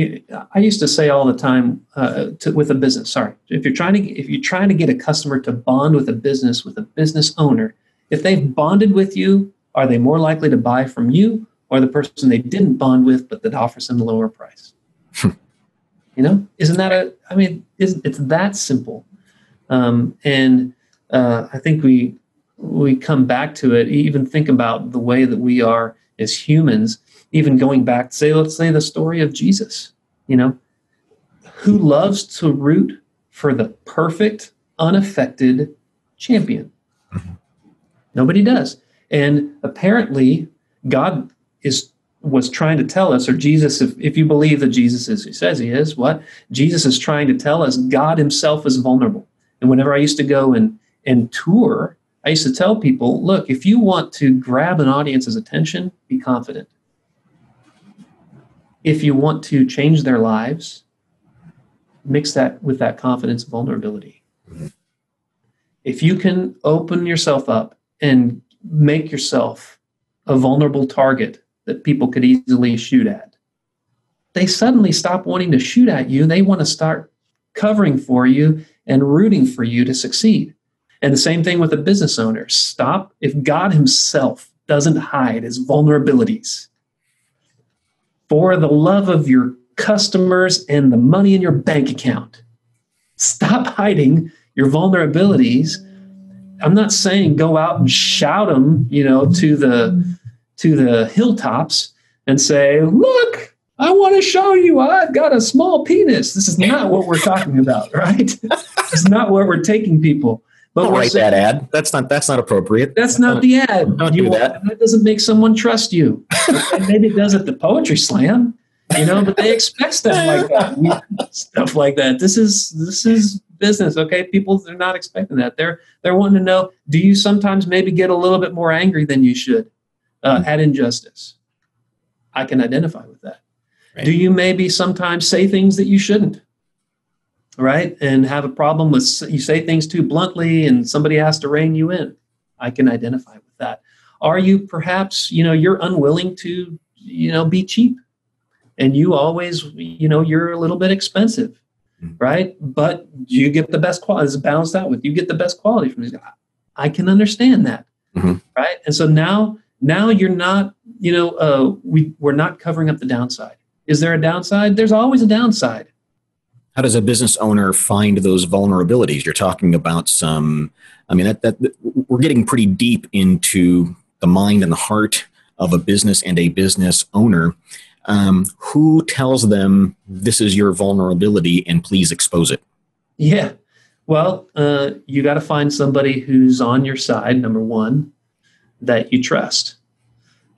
I 0.52 0.60
used 0.60 0.80
to 0.80 0.88
say 0.88 1.10
all 1.10 1.26
the 1.26 1.38
time 1.38 1.86
uh, 1.96 2.32
to, 2.40 2.52
with 2.52 2.72
a 2.72 2.76
business. 2.76 3.12
Sorry, 3.12 3.36
if 3.50 3.64
you're 3.64 3.76
trying 3.76 3.94
to 3.94 4.02
if 4.02 4.28
you're 4.28 4.42
trying 4.42 4.70
to 4.70 4.76
get 4.76 4.90
a 4.90 4.96
customer 4.96 5.40
to 5.42 5.52
bond 5.52 5.96
with 5.96 6.10
a 6.10 6.14
business 6.14 6.66
with 6.66 6.78
a 6.80 6.82
business 6.82 7.34
owner, 7.38 7.76
if 8.10 8.24
they've 8.24 8.54
bonded 8.54 8.94
with 8.94 9.16
you, 9.16 9.54
are 9.76 9.88
they 9.88 9.98
more 9.98 10.20
likely 10.20 10.50
to 10.50 10.58
buy 10.58 10.86
from 10.86 11.10
you 11.10 11.46
or 11.70 11.80
the 11.80 11.88
person 11.88 12.30
they 12.30 12.40
didn't 12.40 12.78
bond 12.78 13.06
with 13.06 13.30
but 13.30 13.44
that 13.44 13.54
offers 13.54 13.88
them 13.88 14.02
a 14.02 14.04
lower 14.04 14.28
price? 14.28 14.74
you 15.24 16.24
know, 16.24 16.46
isn't 16.58 16.78
that 16.78 16.92
a? 16.92 17.14
I 17.30 17.36
mean, 17.36 17.66
is 17.78 18.02
it's 18.04 18.18
that 18.20 18.56
simple. 18.56 19.06
Um, 19.70 20.18
and 20.24 20.74
uh, 21.12 21.48
I 21.54 21.60
think 21.60 21.84
we 21.84 22.16
we 22.58 22.96
come 22.96 23.26
back 23.26 23.56
to 23.56 23.76
it. 23.76 23.88
Even 23.88 24.26
think 24.26 24.50
about 24.50 24.92
the 24.92 25.00
way 25.00 25.26
that 25.26 25.38
we 25.38 25.62
are 25.62 25.96
as 26.18 26.48
humans. 26.48 27.00
Even 27.32 27.58
going 27.58 27.86
back, 27.86 28.12
say, 28.12 28.34
let's 28.34 28.58
say 28.58 28.72
the 28.72 28.82
story 28.82 29.22
of 29.22 29.34
Jesus. 29.34 29.94
You 30.28 30.38
know, 30.38 30.58
who 31.54 31.78
loves 31.78 32.24
to 32.40 32.52
root 32.52 33.02
for 33.30 33.54
the 33.54 33.70
perfect, 33.86 34.52
unaffected 34.80 35.76
champion? 36.18 36.72
Mm-hmm. 37.14 37.34
Nobody 38.16 38.42
does. 38.42 38.78
And 39.12 39.56
apparently, 39.64 40.48
God 40.88 41.32
is 41.62 41.92
was 42.22 42.50
trying 42.50 42.78
to 42.78 42.84
tell 42.84 43.14
us, 43.14 43.30
or 43.30 43.34
Jesus, 43.34 43.80
if, 43.80 43.98
if 43.98 44.18
you 44.18 44.26
believe 44.26 44.60
that 44.60 44.68
Jesus 44.68 45.08
is, 45.08 45.24
he 45.24 45.32
says 45.32 45.58
he 45.58 45.70
is, 45.70 45.96
what? 45.96 46.22
Jesus 46.52 46.86
is 46.86 47.00
trying 47.00 47.28
to 47.28 47.34
tell 47.34 47.64
us 47.64 47.78
God 47.78 48.18
himself 48.18 48.66
is 48.66 48.76
vulnerable. 48.76 49.26
And 49.62 49.70
whenever 49.70 49.94
I 49.94 50.00
used 50.00 50.18
to 50.18 50.24
go 50.24 50.54
and 50.54 50.78
and 51.06 51.32
tour, 51.32 51.98
I 52.26 52.30
used 52.30 52.46
to 52.46 52.54
tell 52.54 52.76
people, 52.76 53.24
look, 53.24 53.50
if 53.50 53.66
you 53.66 53.80
want 53.80 54.12
to 54.14 54.38
grab 54.38 54.80
an 54.80 54.90
audience's 54.90 55.38
attention, 55.38 55.92
be 56.08 56.20
confident. 56.20 56.68
If 58.84 59.04
you 59.04 59.16
want 59.16 59.44
to 59.46 59.66
change 59.66 60.04
their 60.04 60.20
lives, 60.20 60.84
mix 62.04 62.34
that 62.34 62.62
with 62.62 62.80
that 62.80 62.98
confidence 62.98 63.44
vulnerability. 63.44 64.22
If 65.84 66.04
you 66.04 66.16
can 66.16 66.56
open 66.64 67.06
yourself 67.06 67.48
up 67.48 67.79
and 68.02 68.42
make 68.64 69.12
yourself 69.12 69.80
a 70.28 70.38
vulnerable 70.38 70.86
target 70.86 71.44
that 71.66 71.84
people 71.84 72.08
could 72.08 72.26
easily 72.26 72.78
shoot 72.78 73.08
at, 73.08 73.36
they 74.34 74.46
suddenly 74.46 74.92
stop 74.92 75.26
wanting 75.26 75.52
to 75.52 75.60
shoot 75.60 75.90
at 75.90 76.10
you. 76.10 76.26
They 76.26 76.42
want 76.42 76.60
to 76.60 76.66
start 76.66 77.12
covering 77.54 77.98
for 77.98 78.26
you 78.26 78.64
and 78.86 79.04
rooting 79.04 79.46
for 79.46 79.64
you 79.64 79.84
to 79.86 79.94
succeed. 79.94 80.54
And 81.02 81.14
the 81.14 81.18
same 81.18 81.44
thing 81.44 81.60
with 81.60 81.74
a 81.74 81.78
business 81.78 82.20
owner. 82.20 82.48
Stop. 82.50 83.14
If 83.22 83.44
God 83.44 83.74
Himself 83.74 84.52
doesn't 84.68 84.98
hide 84.98 85.44
His 85.44 85.66
vulnerabilities 85.66 86.68
for 88.28 88.56
the 88.58 88.68
love 88.68 89.10
of 89.10 89.28
your 89.28 89.56
customers 89.76 90.66
and 90.66 90.92
the 90.92 90.98
money 90.98 91.34
in 91.34 91.42
your 91.42 91.52
bank 91.52 91.90
account, 91.90 92.44
stop 93.16 93.68
hiding 93.68 94.32
your 94.56 94.68
vulnerabilities. 94.68 95.78
I'm 96.62 96.74
not 96.74 96.92
saying 96.92 97.36
go 97.36 97.58
out 97.58 97.80
and 97.80 97.90
shout 97.90 98.50
them, 98.50 98.88
you 98.90 99.04
know, 99.04 99.32
to 99.34 99.56
the 99.56 100.18
to 100.58 100.76
the 100.76 101.08
hilltops 101.08 101.94
and 102.28 102.40
say, 102.40 102.82
"Look, 102.82 103.56
I 103.78 103.92
want 103.92 104.16
to 104.16 104.22
show 104.22 104.54
you 104.54 104.80
I've 104.80 105.14
got 105.14 105.34
a 105.34 105.42
small 105.42 105.84
penis." 105.84 106.34
This 106.34 106.48
is 106.48 106.60
not 106.60 106.90
what 106.90 107.08
we're 107.08 107.20
talking 107.20 107.60
about, 107.60 107.94
right? 107.94 108.38
it's 108.42 109.08
not 109.08 109.32
where 109.32 109.46
we're 109.46 109.62
taking 109.62 110.02
people. 110.02 110.44
But 110.74 110.84
Don't 110.84 110.94
write 110.94 111.12
saying, 111.12 111.32
that 111.32 111.34
ad. 111.34 111.70
That's 111.72 111.94
not 111.94 112.10
that's 112.10 112.30
not 112.30 112.40
appropriate. 112.40 112.94
That's 112.96 113.18
not 113.18 113.42
the 113.42 113.58
ad. 113.58 113.98
Don't 113.98 114.14
you, 114.14 114.24
do 114.24 114.30
that. 114.32 114.64
That 114.66 114.80
doesn't 114.80 115.04
make 115.04 115.20
someone 115.20 115.56
trust 115.56 115.92
you. 115.94 116.26
maybe 116.88 117.08
it 117.08 117.16
does 117.16 117.34
at 117.34 117.46
the 117.46 117.54
poetry 117.54 117.98
slam. 117.98 118.54
you 118.98 119.06
know, 119.06 119.24
but 119.24 119.38
they 119.38 119.54
expect 119.54 119.94
stuff 119.94 120.16
like 120.16 120.48
that. 120.48 121.04
stuff 121.32 121.76
like 121.76 121.96
that. 121.96 122.20
This 122.20 122.38
is 122.38 122.70
this 122.72 123.06
is 123.06 123.42
business, 123.60 123.98
okay? 123.98 124.24
People 124.24 124.58
they're 124.58 124.76
not 124.76 124.96
expecting 124.96 125.38
that. 125.38 125.58
They're 125.58 125.82
they're 126.02 126.16
wanting 126.16 126.40
to 126.40 126.44
know, 126.44 126.72
do 126.90 126.98
you 126.98 127.16
sometimes 127.16 127.68
maybe 127.68 127.92
get 127.92 128.10
a 128.10 128.16
little 128.16 128.40
bit 128.40 128.54
more 128.54 128.72
angry 128.72 129.06
than 129.06 129.24
you 129.24 129.36
should 129.36 129.70
uh, 130.24 130.44
at 130.46 130.60
injustice? 130.60 131.36
I 132.34 132.46
can 132.46 132.62
identify 132.62 133.06
with 133.06 133.22
that. 133.22 133.42
Right. 133.96 134.06
Do 134.06 134.12
you 134.12 134.32
maybe 134.32 134.70
sometimes 134.70 135.28
say 135.28 135.48
things 135.48 135.76
that 135.78 135.88
you 135.88 136.00
shouldn't? 136.00 136.42
Right? 137.58 137.98
And 138.00 138.26
have 138.26 138.46
a 138.46 138.50
problem 138.50 138.92
with 138.92 139.04
you 139.30 139.40
say 139.40 139.66
things 139.66 139.86
too 139.86 140.04
bluntly 140.04 140.66
and 140.66 140.90
somebody 140.90 141.18
has 141.18 141.40
to 141.40 141.50
rein 141.50 141.76
you 141.76 141.92
in. 141.92 142.16
I 142.58 142.72
can 142.72 142.90
identify 142.90 143.34
with 143.36 143.58
that. 143.58 143.82
Are 144.22 144.40
you 144.40 144.60
perhaps, 144.60 145.32
you 145.32 145.44
know, 145.44 145.54
you're 145.54 145.80
unwilling 145.82 146.36
to, 146.38 146.80
you 146.96 147.32
know, 147.32 147.46
be 147.46 147.64
cheap? 147.64 147.98
And 148.78 148.96
you 148.96 149.14
always, 149.14 149.66
you 149.76 150.08
know, 150.08 150.22
you're 150.22 150.54
a 150.54 150.58
little 150.58 150.78
bit 150.78 150.92
expensive. 150.92 151.60
Right? 152.18 152.56
But 152.60 153.08
you 153.26 153.50
get 153.50 153.72
the 153.72 153.80
best 153.80 154.02
quality. 154.02 154.26
It's 154.26 154.38
balanced 154.38 154.76
out 154.76 154.90
with 154.90 155.04
you 155.04 155.14
get 155.14 155.28
the 155.28 155.34
best 155.34 155.60
quality 155.60 155.90
from 155.90 156.04
these 156.04 156.12
guys. 156.12 156.22
I 156.76 156.90
can 156.90 157.10
understand 157.10 157.66
that, 157.66 157.86
mm-hmm. 158.16 158.36
right? 158.56 158.78
And 158.86 158.96
so 158.96 159.08
now, 159.08 159.58
now 159.82 160.10
you're 160.10 160.30
not, 160.30 160.76
you 161.00 161.12
know, 161.12 161.32
uh, 161.32 161.76
we 161.84 162.14
we're 162.20 162.32
not 162.34 162.60
covering 162.60 162.90
up 162.90 162.98
the 162.98 163.06
downside. 163.06 163.58
Is 163.88 164.00
there 164.00 164.14
a 164.14 164.22
downside? 164.22 164.76
There's 164.76 164.92
always 164.92 165.22
a 165.22 165.28
downside. 165.28 165.88
How 166.76 166.84
does 166.84 166.96
a 166.96 167.02
business 167.02 167.36
owner 167.38 167.74
find 167.74 168.20
those 168.20 168.46
vulnerabilities? 168.46 169.26
You're 169.26 169.34
talking 169.34 169.76
about 169.76 170.08
some. 170.08 170.72
I 171.10 171.16
mean, 171.16 171.26
that, 171.26 171.42
that 171.42 171.58
we're 171.82 172.20
getting 172.20 172.46
pretty 172.46 172.68
deep 172.68 173.08
into 173.12 173.96
the 174.20 174.28
mind 174.28 174.64
and 174.64 174.72
the 174.72 174.78
heart 174.78 175.26
of 175.58 175.74
a 175.74 175.78
business 175.78 176.22
and 176.24 176.38
a 176.40 176.50
business 176.50 177.06
owner. 177.14 177.56
Um, 178.10 178.46
who 178.58 179.06
tells 179.06 179.50
them 179.50 179.96
this 180.08 180.42
is 180.42 180.58
your 180.58 180.74
vulnerability 180.74 181.66
and 181.68 181.84
please 181.84 182.12
expose 182.12 182.50
it? 182.50 182.62
Yeah. 183.18 183.54
Well, 184.08 184.50
uh, 184.56 184.92
you 185.06 185.22
got 185.22 185.36
to 185.36 185.42
find 185.42 185.72
somebody 185.72 186.20
who's 186.20 186.60
on 186.60 186.84
your 186.84 186.96
side, 186.96 187.40
number 187.40 187.60
one, 187.60 188.12
that 188.82 189.14
you 189.14 189.22
trust. 189.22 189.76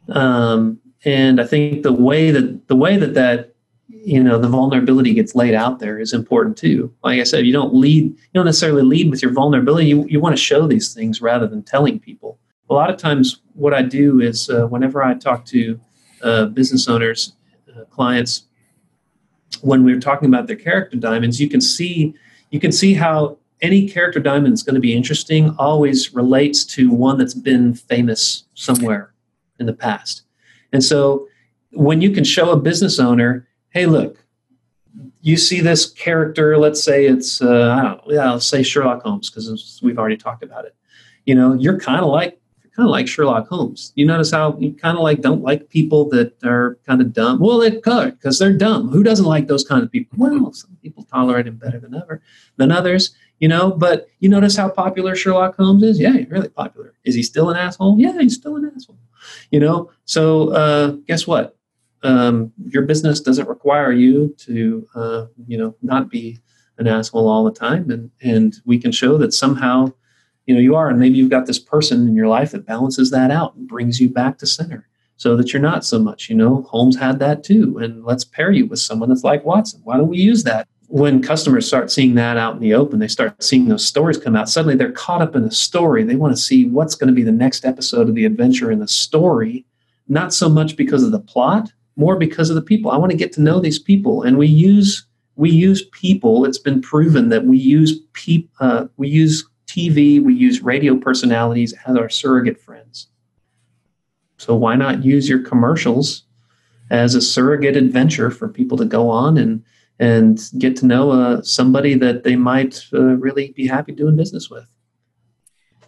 Um, 0.07 0.79
and 1.03 1.41
I 1.41 1.45
think 1.45 1.83
the 1.83 1.91
way 1.91 2.31
that 2.31 2.67
the 2.69 2.75
way 2.75 2.95
that 2.95 3.13
that 3.15 3.53
you 3.89 4.23
know 4.23 4.37
the 4.37 4.47
vulnerability 4.47 5.13
gets 5.13 5.35
laid 5.35 5.53
out 5.53 5.79
there 5.79 5.99
is 5.99 6.13
important 6.13 6.57
too. 6.57 6.93
Like 7.03 7.19
I 7.19 7.23
said, 7.23 7.45
you 7.45 7.51
don't 7.51 7.73
lead, 7.73 8.03
you 8.03 8.33
don't 8.33 8.45
necessarily 8.45 8.83
lead 8.83 9.09
with 9.09 9.21
your 9.21 9.33
vulnerability. 9.33 9.87
You 9.87 10.05
you 10.07 10.21
want 10.21 10.37
to 10.37 10.41
show 10.41 10.67
these 10.67 10.93
things 10.93 11.21
rather 11.21 11.47
than 11.47 11.63
telling 11.63 11.99
people. 11.99 12.39
A 12.69 12.73
lot 12.73 12.89
of 12.89 12.95
times, 12.95 13.41
what 13.53 13.73
I 13.73 13.81
do 13.81 14.21
is 14.21 14.49
uh, 14.49 14.67
whenever 14.67 15.03
I 15.03 15.15
talk 15.15 15.43
to 15.47 15.77
uh, 16.23 16.45
business 16.45 16.87
owners, 16.87 17.33
uh, 17.75 17.85
clients, 17.85 18.43
when 19.61 19.83
we're 19.83 19.99
talking 19.99 20.27
about 20.27 20.47
their 20.47 20.55
character 20.55 20.97
diamonds, 20.97 21.39
you 21.39 21.49
can 21.49 21.61
see 21.61 22.13
you 22.49 22.59
can 22.59 22.71
see 22.71 22.93
how 22.93 23.37
any 23.61 23.87
character 23.87 24.19
diamond 24.19 24.53
is 24.53 24.63
going 24.63 24.75
to 24.75 24.81
be 24.81 24.95
interesting 24.95 25.55
always 25.57 26.13
relates 26.13 26.65
to 26.65 26.89
one 26.89 27.17
that's 27.17 27.33
been 27.33 27.73
famous 27.73 28.45
somewhere 28.55 29.13
in 29.59 29.65
the 29.67 29.73
past. 29.73 30.23
And 30.73 30.83
so 30.83 31.27
when 31.71 32.01
you 32.01 32.11
can 32.11 32.23
show 32.23 32.49
a 32.51 32.57
business 32.57 32.99
owner, 32.99 33.47
hey, 33.69 33.85
look, 33.85 34.25
you 35.21 35.37
see 35.37 35.61
this 35.61 35.89
character, 35.91 36.57
let's 36.57 36.83
say 36.83 37.05
it's, 37.05 37.41
uh, 37.41 37.75
I 37.77 37.81
don't 37.83 38.07
know, 38.07 38.13
yeah, 38.13 38.31
let's 38.31 38.47
say 38.47 38.63
Sherlock 38.63 39.03
Holmes, 39.03 39.29
because 39.29 39.79
we've 39.83 39.99
already 39.99 40.17
talked 40.17 40.43
about 40.43 40.65
it. 40.65 40.75
You 41.25 41.35
know, 41.35 41.53
you're 41.53 41.79
kind 41.79 42.01
of 42.01 42.07
like, 42.07 42.40
kind 42.81 42.89
of 42.89 42.91
like 42.91 43.07
Sherlock 43.07 43.47
Holmes. 43.47 43.93
You 43.95 44.07
notice 44.07 44.31
how 44.31 44.57
you 44.59 44.73
kind 44.73 44.97
of 44.97 45.03
like 45.03 45.21
don't 45.21 45.43
like 45.43 45.69
people 45.69 46.09
that 46.09 46.33
are 46.43 46.79
kind 46.87 46.99
of 46.99 47.13
dumb. 47.13 47.39
Well, 47.39 47.59
they're 47.59 47.79
could 47.79 48.17
because 48.17 48.39
they're 48.39 48.57
dumb. 48.57 48.89
Who 48.89 49.03
doesn't 49.03 49.25
like 49.25 49.47
those 49.47 49.63
kind 49.63 49.83
of 49.83 49.91
people? 49.91 50.17
Well, 50.17 50.51
some 50.53 50.77
people 50.81 51.03
tolerate 51.03 51.45
him 51.45 51.57
better 51.57 51.79
than 51.79 51.93
ever 51.93 52.21
than 52.57 52.71
others. 52.71 53.15
You 53.39 53.47
know, 53.47 53.71
but 53.71 54.07
you 54.19 54.29
notice 54.29 54.55
how 54.55 54.69
popular 54.69 55.15
Sherlock 55.15 55.55
Holmes 55.57 55.83
is. 55.83 55.99
Yeah, 55.99 56.13
he's 56.13 56.29
really 56.29 56.49
popular. 56.49 56.93
Is 57.03 57.15
he 57.15 57.23
still 57.23 57.49
an 57.49 57.57
asshole? 57.57 57.99
Yeah, 57.99 58.19
he's 58.19 58.35
still 58.35 58.55
an 58.55 58.71
asshole 58.75 58.97
you 59.51 59.59
know 59.59 59.89
so 60.05 60.49
uh, 60.53 60.91
guess 61.07 61.27
what 61.27 61.57
um, 62.03 62.51
your 62.65 62.83
business 62.83 63.19
doesn't 63.19 63.47
require 63.47 63.91
you 63.91 64.35
to 64.39 64.87
uh, 64.95 65.25
you 65.47 65.57
know 65.57 65.75
not 65.81 66.09
be 66.09 66.39
an 66.77 66.87
asshole 66.87 67.27
all 67.27 67.43
the 67.43 67.51
time 67.51 67.89
and 67.91 68.09
and 68.21 68.55
we 68.65 68.79
can 68.79 68.91
show 68.91 69.17
that 69.17 69.33
somehow 69.33 69.91
you 70.51 70.57
know 70.57 70.63
you 70.63 70.75
are 70.75 70.89
and 70.89 70.99
maybe 70.99 71.15
you've 71.15 71.29
got 71.29 71.45
this 71.45 71.59
person 71.59 72.07
in 72.07 72.15
your 72.15 72.27
life 72.27 72.51
that 72.51 72.65
balances 72.65 73.09
that 73.11 73.31
out 73.31 73.55
and 73.55 73.67
brings 73.67 74.01
you 74.01 74.09
back 74.09 74.37
to 74.37 74.45
center 74.45 74.87
so 75.15 75.37
that 75.37 75.53
you're 75.53 75.61
not 75.61 75.85
so 75.85 75.97
much 75.97 76.29
you 76.29 76.35
know 76.35 76.63
holmes 76.63 76.97
had 76.97 77.19
that 77.19 77.41
too 77.43 77.77
and 77.77 78.03
let's 78.03 78.25
pair 78.25 78.51
you 78.51 78.65
with 78.65 78.79
someone 78.79 79.07
that's 79.07 79.23
like 79.23 79.45
watson 79.45 79.79
why 79.85 79.95
don't 79.95 80.09
we 80.09 80.17
use 80.17 80.43
that 80.43 80.67
when 80.91 81.21
customers 81.21 81.65
start 81.65 81.89
seeing 81.89 82.15
that 82.15 82.35
out 82.35 82.53
in 82.53 82.59
the 82.59 82.73
open, 82.73 82.99
they 82.99 83.07
start 83.07 83.41
seeing 83.41 83.69
those 83.69 83.85
stories 83.85 84.17
come 84.17 84.35
out. 84.35 84.49
Suddenly 84.49 84.75
they're 84.75 84.91
caught 84.91 85.21
up 85.21 85.37
in 85.37 85.43
the 85.43 85.51
story. 85.51 86.03
They 86.03 86.17
want 86.17 86.35
to 86.35 86.41
see 86.41 86.65
what's 86.65 86.95
going 86.95 87.07
to 87.07 87.13
be 87.13 87.23
the 87.23 87.31
next 87.31 87.63
episode 87.63 88.09
of 88.09 88.15
the 88.15 88.25
adventure 88.25 88.69
in 88.69 88.79
the 88.79 88.89
story, 88.89 89.65
not 90.09 90.33
so 90.33 90.49
much 90.49 90.75
because 90.75 91.03
of 91.03 91.11
the 91.11 91.19
plot, 91.19 91.71
more 91.95 92.17
because 92.17 92.49
of 92.49 92.55
the 92.55 92.61
people. 92.61 92.91
I 92.91 92.97
want 92.97 93.11
to 93.11 93.17
get 93.17 93.31
to 93.33 93.41
know 93.41 93.61
these 93.61 93.79
people. 93.79 94.23
And 94.23 94.37
we 94.37 94.47
use 94.47 95.05
we 95.37 95.49
use 95.49 95.85
people. 95.93 96.43
It's 96.43 96.59
been 96.59 96.81
proven 96.81 97.29
that 97.29 97.45
we 97.45 97.57
use 97.57 97.97
pe- 98.13 98.47
uh, 98.59 98.87
we 98.97 99.07
use 99.07 99.47
TV, 99.71 100.21
we 100.21 100.33
use 100.33 100.61
radio 100.61 100.97
personalities 100.97 101.73
as 101.85 101.95
our 101.95 102.09
surrogate 102.09 102.59
friends. 102.59 103.07
So 104.37 104.53
why 104.53 104.75
not 104.75 105.05
use 105.05 105.29
your 105.29 105.39
commercials 105.39 106.23
as 106.89 107.15
a 107.15 107.21
surrogate 107.21 107.77
adventure 107.77 108.29
for 108.29 108.49
people 108.49 108.77
to 108.77 108.85
go 108.85 109.09
on 109.09 109.37
and 109.37 109.63
and 109.97 110.49
get 110.57 110.75
to 110.77 110.85
know 110.87 111.11
uh, 111.11 111.41
somebody 111.43 111.93
that 111.93 112.23
they 112.23 112.35
might 112.35 112.83
uh, 112.91 113.15
really 113.17 113.51
be 113.51 113.67
happy 113.67 113.91
doing 113.91 114.15
business 114.15 114.49
with. 114.49 114.65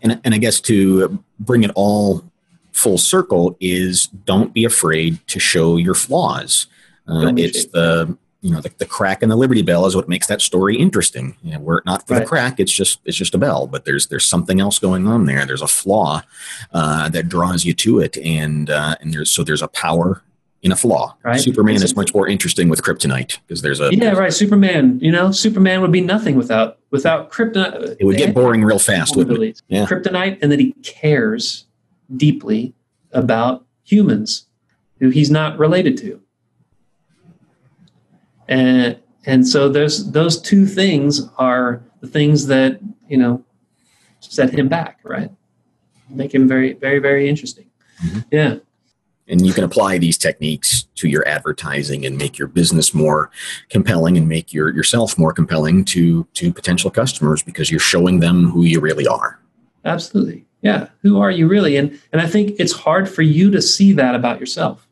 And, 0.03 0.21
and 0.23 0.35
I 0.35 0.37
guess 0.37 0.61
to 0.61 1.23
bring 1.39 1.63
it 1.63 1.71
all 1.73 2.23
full 2.71 2.99
circle 2.99 3.57
is 3.59 4.05
don't 4.05 4.53
be 4.53 4.65
afraid 4.65 5.25
to 5.27 5.39
show 5.39 5.77
your 5.77 5.95
flaws. 5.95 6.67
Uh, 7.07 7.33
it's 7.35 7.65
the 7.65 8.15
you 8.43 8.51
know 8.51 8.59
the, 8.59 8.71
the, 8.77 8.85
crack 8.85 9.23
in 9.23 9.29
the 9.29 9.37
Liberty 9.37 9.61
Bell 9.61 9.85
is 9.85 9.95
what 9.95 10.09
makes 10.09 10.27
that 10.27 10.41
story 10.41 10.75
interesting. 10.75 11.37
You 11.43 11.53
know, 11.53 11.59
were 11.61 11.77
it 11.77 11.85
not 11.85 12.05
for 12.05 12.13
right. 12.13 12.19
the 12.19 12.25
crack, 12.25 12.59
it's 12.59 12.73
just 12.73 12.99
it's 13.05 13.15
just 13.15 13.33
a 13.33 13.37
bell, 13.37 13.67
but 13.67 13.85
there's 13.85 14.07
there's 14.07 14.25
something 14.25 14.59
else 14.59 14.79
going 14.79 15.07
on 15.07 15.25
there. 15.25 15.45
There's 15.45 15.61
a 15.61 15.67
flaw 15.67 16.23
uh, 16.73 17.07
that 17.09 17.29
draws 17.29 17.63
you 17.63 17.73
to 17.75 17.99
it, 17.99 18.17
and 18.17 18.69
uh, 18.69 18.97
and 18.99 19.13
there's 19.13 19.31
so 19.31 19.45
there's 19.45 19.61
a 19.61 19.69
power 19.69 20.21
in 20.61 20.73
a 20.73 20.75
flaw. 20.75 21.15
Right. 21.23 21.39
Superman 21.39 21.75
it's 21.75 21.85
is 21.85 21.95
much 21.95 22.13
more 22.13 22.27
interesting 22.27 22.67
with 22.67 22.81
kryptonite 22.83 23.39
because 23.47 23.61
there's 23.61 23.79
a 23.79 23.95
yeah 23.95 24.11
right. 24.11 24.33
Superman, 24.33 24.99
you 25.01 25.11
know, 25.11 25.31
Superman 25.31 25.79
would 25.81 25.93
be 25.93 26.01
nothing 26.01 26.35
without 26.35 26.79
without 26.91 27.31
kryptonite. 27.31 27.95
It 27.97 28.03
would 28.03 28.17
get 28.17 28.33
boring 28.33 28.63
real 28.63 28.79
fast, 28.79 29.15
wouldn't 29.15 29.41
it? 29.41 29.61
Yeah. 29.69 29.85
Kryptonite, 29.85 30.39
and 30.41 30.51
that 30.51 30.59
he 30.59 30.73
cares 30.83 31.65
deeply 32.13 32.73
about 33.13 33.65
humans 33.83 34.47
who 34.99 35.09
he's 35.09 35.31
not 35.31 35.57
related 35.57 35.97
to, 35.97 36.21
and 38.47 38.99
and 39.25 39.47
so 39.47 39.69
there's 39.69 40.11
those 40.11 40.41
two 40.41 40.65
things 40.65 41.29
are 41.37 41.83
the 42.01 42.07
things 42.07 42.47
that 42.47 42.79
you 43.07 43.17
know 43.17 43.43
set 44.19 44.51
him 44.51 44.67
back, 44.67 44.99
right? 45.03 45.31
Make 46.09 46.33
him 46.33 46.47
very 46.47 46.73
very 46.73 46.99
very 46.99 47.29
interesting. 47.29 47.69
Mm-hmm. 48.03 48.19
Yeah 48.31 48.55
and 49.27 49.45
you 49.45 49.53
can 49.53 49.63
apply 49.63 49.97
these 49.97 50.17
techniques 50.17 50.83
to 50.95 51.07
your 51.07 51.27
advertising 51.27 52.05
and 52.05 52.17
make 52.17 52.37
your 52.37 52.47
business 52.47 52.93
more 52.93 53.31
compelling 53.69 54.17
and 54.17 54.27
make 54.27 54.53
your 54.53 54.73
yourself 54.73 55.17
more 55.17 55.33
compelling 55.33 55.85
to 55.85 56.25
to 56.33 56.53
potential 56.53 56.91
customers 56.91 57.41
because 57.41 57.71
you're 57.71 57.79
showing 57.79 58.19
them 58.19 58.49
who 58.49 58.63
you 58.63 58.79
really 58.79 59.07
are 59.07 59.39
absolutely 59.85 60.45
yeah 60.61 60.87
who 61.01 61.19
are 61.19 61.31
you 61.31 61.47
really 61.47 61.77
and 61.77 61.99
and 62.11 62.21
i 62.21 62.27
think 62.27 62.53
it's 62.59 62.73
hard 62.73 63.09
for 63.09 63.21
you 63.21 63.49
to 63.49 63.61
see 63.61 63.93
that 63.93 64.15
about 64.15 64.39
yourself 64.39 64.87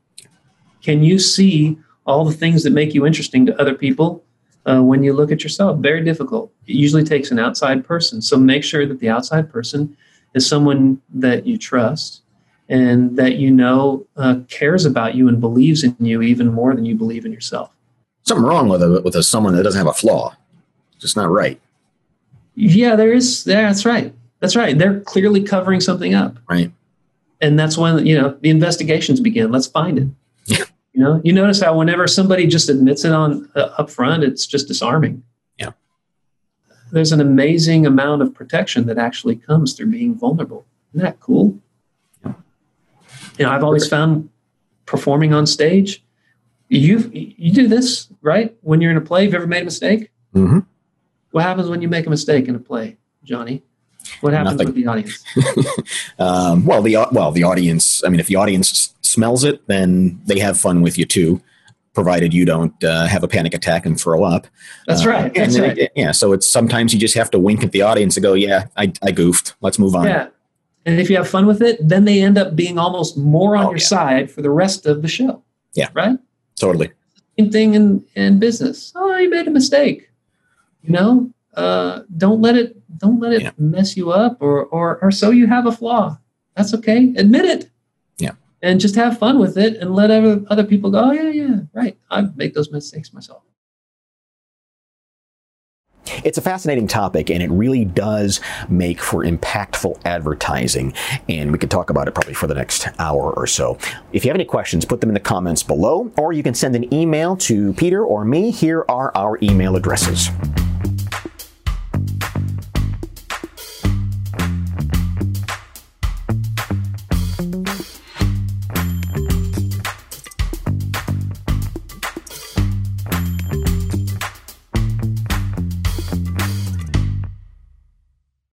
can 0.82 1.04
you 1.04 1.20
see 1.20 1.78
all 2.06 2.26
the 2.26 2.34
things 2.34 2.64
that 2.64 2.72
make 2.72 2.94
you 2.94 3.06
interesting 3.06 3.46
to 3.46 3.60
other 3.62 3.74
people 3.74 4.24
uh, 4.66 4.82
when 4.82 5.04
you 5.04 5.14
look 5.14 5.32
at 5.32 5.44
yourself 5.44 5.80
very 5.80 6.04
difficult 6.04 6.52
it 6.68 6.76
usually 6.76 7.04
takes 7.04 7.32
an 7.32 7.40
outside 7.40 7.86
person 7.86 8.22
so 8.22 8.38
make 8.38 8.64
sure 8.64 8.86
that 8.86 9.00
the 9.00 9.10
outside 9.10 9.52
person 9.52 9.96
is 10.34 10.48
someone 10.48 11.02
that 11.14 11.46
you 11.46 11.58
trust 11.58 12.22
and 12.72 13.18
that 13.18 13.36
you 13.36 13.52
know 13.52 14.08
uh, 14.16 14.38
cares 14.48 14.86
about 14.86 15.14
you 15.14 15.28
and 15.28 15.42
believes 15.42 15.84
in 15.84 15.96
you 16.00 16.22
even 16.22 16.52
more 16.52 16.74
than 16.74 16.86
you 16.86 16.96
believe 16.96 17.26
in 17.26 17.34
yourself. 17.34 17.76
Something 18.24 18.46
wrong 18.46 18.70
with 18.70 18.82
a, 18.82 19.02
with 19.02 19.16
a, 19.16 19.24
someone 19.24 19.56
that 19.56 19.64
doesn't 19.64 19.78
have 19.78 19.88
a 19.88 19.94
flaw. 19.94 20.34
It's 20.94 21.02
just 21.02 21.18
not 21.18 21.30
right. 21.30 21.60
Yeah, 22.56 22.96
there 22.96 23.12
is. 23.12 23.46
Yeah, 23.46 23.64
that's 23.64 23.86
right. 23.86 24.14
That's 24.40 24.56
right. 24.56 24.78
They're 24.78 25.02
clearly 25.02 25.44
covering 25.44 25.82
something 25.82 26.14
up. 26.14 26.38
Right. 26.50 26.72
And 27.42 27.60
that's 27.60 27.78
when 27.78 28.06
you 28.06 28.20
know 28.20 28.38
the 28.40 28.50
investigations 28.50 29.20
begin. 29.20 29.52
Let's 29.52 29.68
find 29.68 30.16
it. 30.48 30.68
You 30.94 31.02
know, 31.02 31.22
you 31.24 31.32
notice 31.32 31.62
how 31.62 31.78
whenever 31.78 32.06
somebody 32.08 32.48
just 32.48 32.68
admits 32.70 33.06
it 33.06 33.14
on 33.14 33.50
uh, 33.56 33.70
up 33.78 33.90
front, 33.90 34.24
it's 34.24 34.46
just 34.46 34.68
disarming. 34.68 35.24
Yeah. 35.58 35.72
There's 36.92 37.14
an 37.14 37.22
amazing 37.22 37.86
amount 37.86 38.22
of 38.22 38.34
protection 38.34 38.88
that 38.88 38.98
actually 38.98 39.38
comes 39.38 39.74
through 39.74 39.88
being 39.92 40.16
vulnerable. 40.16 40.66
Isn't 40.94 41.06
that 41.06 41.20
cool? 41.22 41.58
Yeah. 42.26 42.34
you 43.40 43.46
know, 43.46 43.52
I've 43.52 43.64
always 43.64 43.88
found 43.88 44.30
performing 44.86 45.34
on 45.34 45.48
stage, 45.48 46.04
You 46.68 47.10
you 47.14 47.54
do 47.54 47.68
this 47.68 48.10
right 48.22 48.54
when 48.62 48.82
you're 48.82 48.92
in 48.92 48.98
a 48.98 49.02
play. 49.02 49.24
Have 49.24 49.32
you 49.32 49.38
ever 49.38 49.48
made 49.48 49.62
a 49.62 49.66
mistake? 49.66 50.12
hmm 50.34 50.60
What 51.32 51.44
happens 51.44 51.70
when 51.70 51.82
you 51.82 51.88
make 51.88 52.06
a 52.06 52.10
mistake 52.10 52.50
in 52.50 52.56
a 52.56 52.60
play, 52.60 52.98
Johnny? 53.24 53.64
What 54.20 54.34
happens 54.34 54.52
Nothing. 54.60 54.68
with 54.68 54.76
the 54.76 54.88
audience? 54.88 55.24
Um, 56.20 56.66
well, 56.66 56.82
the 56.82 56.98
well 57.12 57.32
the 57.32 57.44
audience. 57.44 58.04
I 58.06 58.10
mean, 58.10 58.20
if 58.20 58.28
the 58.28 58.36
audience 58.36 58.94
smells 59.02 59.44
it, 59.44 59.66
then 59.68 60.20
they 60.26 60.40
have 60.40 60.60
fun 60.60 60.82
with 60.82 60.98
you 60.98 61.06
too, 61.06 61.42
provided 61.94 62.34
you 62.34 62.46
don't 62.46 62.82
uh, 62.84 63.08
have 63.08 63.24
a 63.24 63.28
panic 63.28 63.54
attack 63.54 63.86
and 63.86 64.00
throw 64.00 64.24
up. 64.24 64.48
That's 64.88 65.06
Uh, 65.06 65.10
right. 65.10 65.34
That's 65.34 65.58
right. 65.60 65.90
Yeah. 65.96 66.12
So 66.12 66.34
it's 66.34 66.48
sometimes 66.48 66.94
you 66.94 67.00
just 67.00 67.16
have 67.16 67.32
to 67.32 67.40
wink 67.40 67.64
at 67.64 67.72
the 67.72 67.82
audience 67.82 68.16
and 68.18 68.24
go, 68.24 68.34
"Yeah, 68.34 68.66
I, 68.78 68.92
I 69.02 69.12
goofed. 69.12 69.56
Let's 69.62 69.80
move 69.80 69.96
on." 69.96 70.06
Yeah. 70.06 70.28
And 70.86 71.00
if 71.00 71.10
you 71.10 71.16
have 71.18 71.28
fun 71.30 71.46
with 71.46 71.62
it, 71.62 71.78
then 71.88 72.06
they 72.06 72.22
end 72.24 72.38
up 72.38 72.56
being 72.56 72.78
almost 72.80 73.16
more 73.18 73.56
on 73.56 73.66
Oh, 73.66 73.70
your 73.70 73.78
yeah. 73.78 73.86
side 73.86 74.32
for 74.32 74.42
the 74.42 74.50
rest 74.50 74.86
of 74.88 75.02
the 75.04 75.08
show. 75.08 75.44
Yeah. 75.76 75.90
Right? 75.94 76.18
Totally. 76.60 76.92
Same 77.40 77.52
thing 77.52 77.74
in, 77.76 78.04
in 78.16 78.40
business. 78.40 78.92
Oh, 78.96 79.16
you 79.18 79.30
made 79.30 79.48
a 79.48 79.52
mistake. 79.52 80.10
You 80.84 80.92
know, 80.92 81.32
uh, 81.56 82.02
don't 82.18 82.42
let 82.42 82.56
it 82.56 82.78
don't 82.98 83.20
let 83.20 83.34
it 83.34 83.42
Yeah. 83.42 83.52
mess 83.58 83.98
you 83.98 84.12
up 84.12 84.38
or, 84.42 84.66
or 84.66 85.00
or 85.02 85.12
so 85.12 85.30
you 85.32 85.48
have 85.48 85.66
a 85.66 85.72
flaw. 85.72 86.18
That's 86.56 86.74
okay. 86.74 87.14
Admit 87.18 87.46
it. 87.46 87.70
Yeah. 88.18 88.32
And 88.62 88.80
just 88.80 88.96
have 88.96 89.18
fun 89.18 89.40
with 89.40 89.58
it 89.58 89.78
and 89.78 89.96
let 89.96 90.12
other 90.12 90.44
other 90.50 90.64
people 90.64 90.92
go, 90.92 91.06
oh 91.06 91.12
yeah, 91.12 91.30
yeah, 91.30 91.60
right. 91.74 91.98
I 92.10 92.22
make 92.36 92.54
those 92.54 92.72
mistakes 92.72 93.14
myself. 93.14 93.44
It's 96.24 96.38
a 96.38 96.42
fascinating 96.42 96.88
topic 96.88 97.30
and 97.30 97.42
it 97.42 97.50
really 97.50 97.86
does 97.86 98.42
make 98.70 99.00
for 99.00 99.24
impactful 99.24 100.00
advertising. 100.04 100.94
And 101.30 101.52
we 101.52 101.58
could 101.58 101.72
talk 101.72 101.90
about 101.90 102.08
it 102.08 102.14
probably 102.14 102.34
for 102.34 102.48
the 102.48 102.54
next 102.54 102.88
hour 103.00 103.32
or 103.34 103.48
so. 103.48 103.78
If 104.12 104.26
you 104.26 104.30
have 104.30 104.36
any 104.36 104.46
questions, 104.46 104.84
put 104.84 105.00
them 105.00 105.10
in 105.10 105.14
the 105.14 105.20
comments 105.22 105.64
below, 105.64 106.12
or 106.18 106.34
you 106.34 106.44
can 106.44 106.54
send 106.54 106.76
an 106.76 106.94
email 106.94 107.38
to 107.38 107.74
Peter 107.74 108.04
or 108.04 108.26
me. 108.26 108.52
Here 108.52 108.84
are 108.90 109.12
our 109.16 109.40
email 109.42 109.76
addresses. 109.76 110.30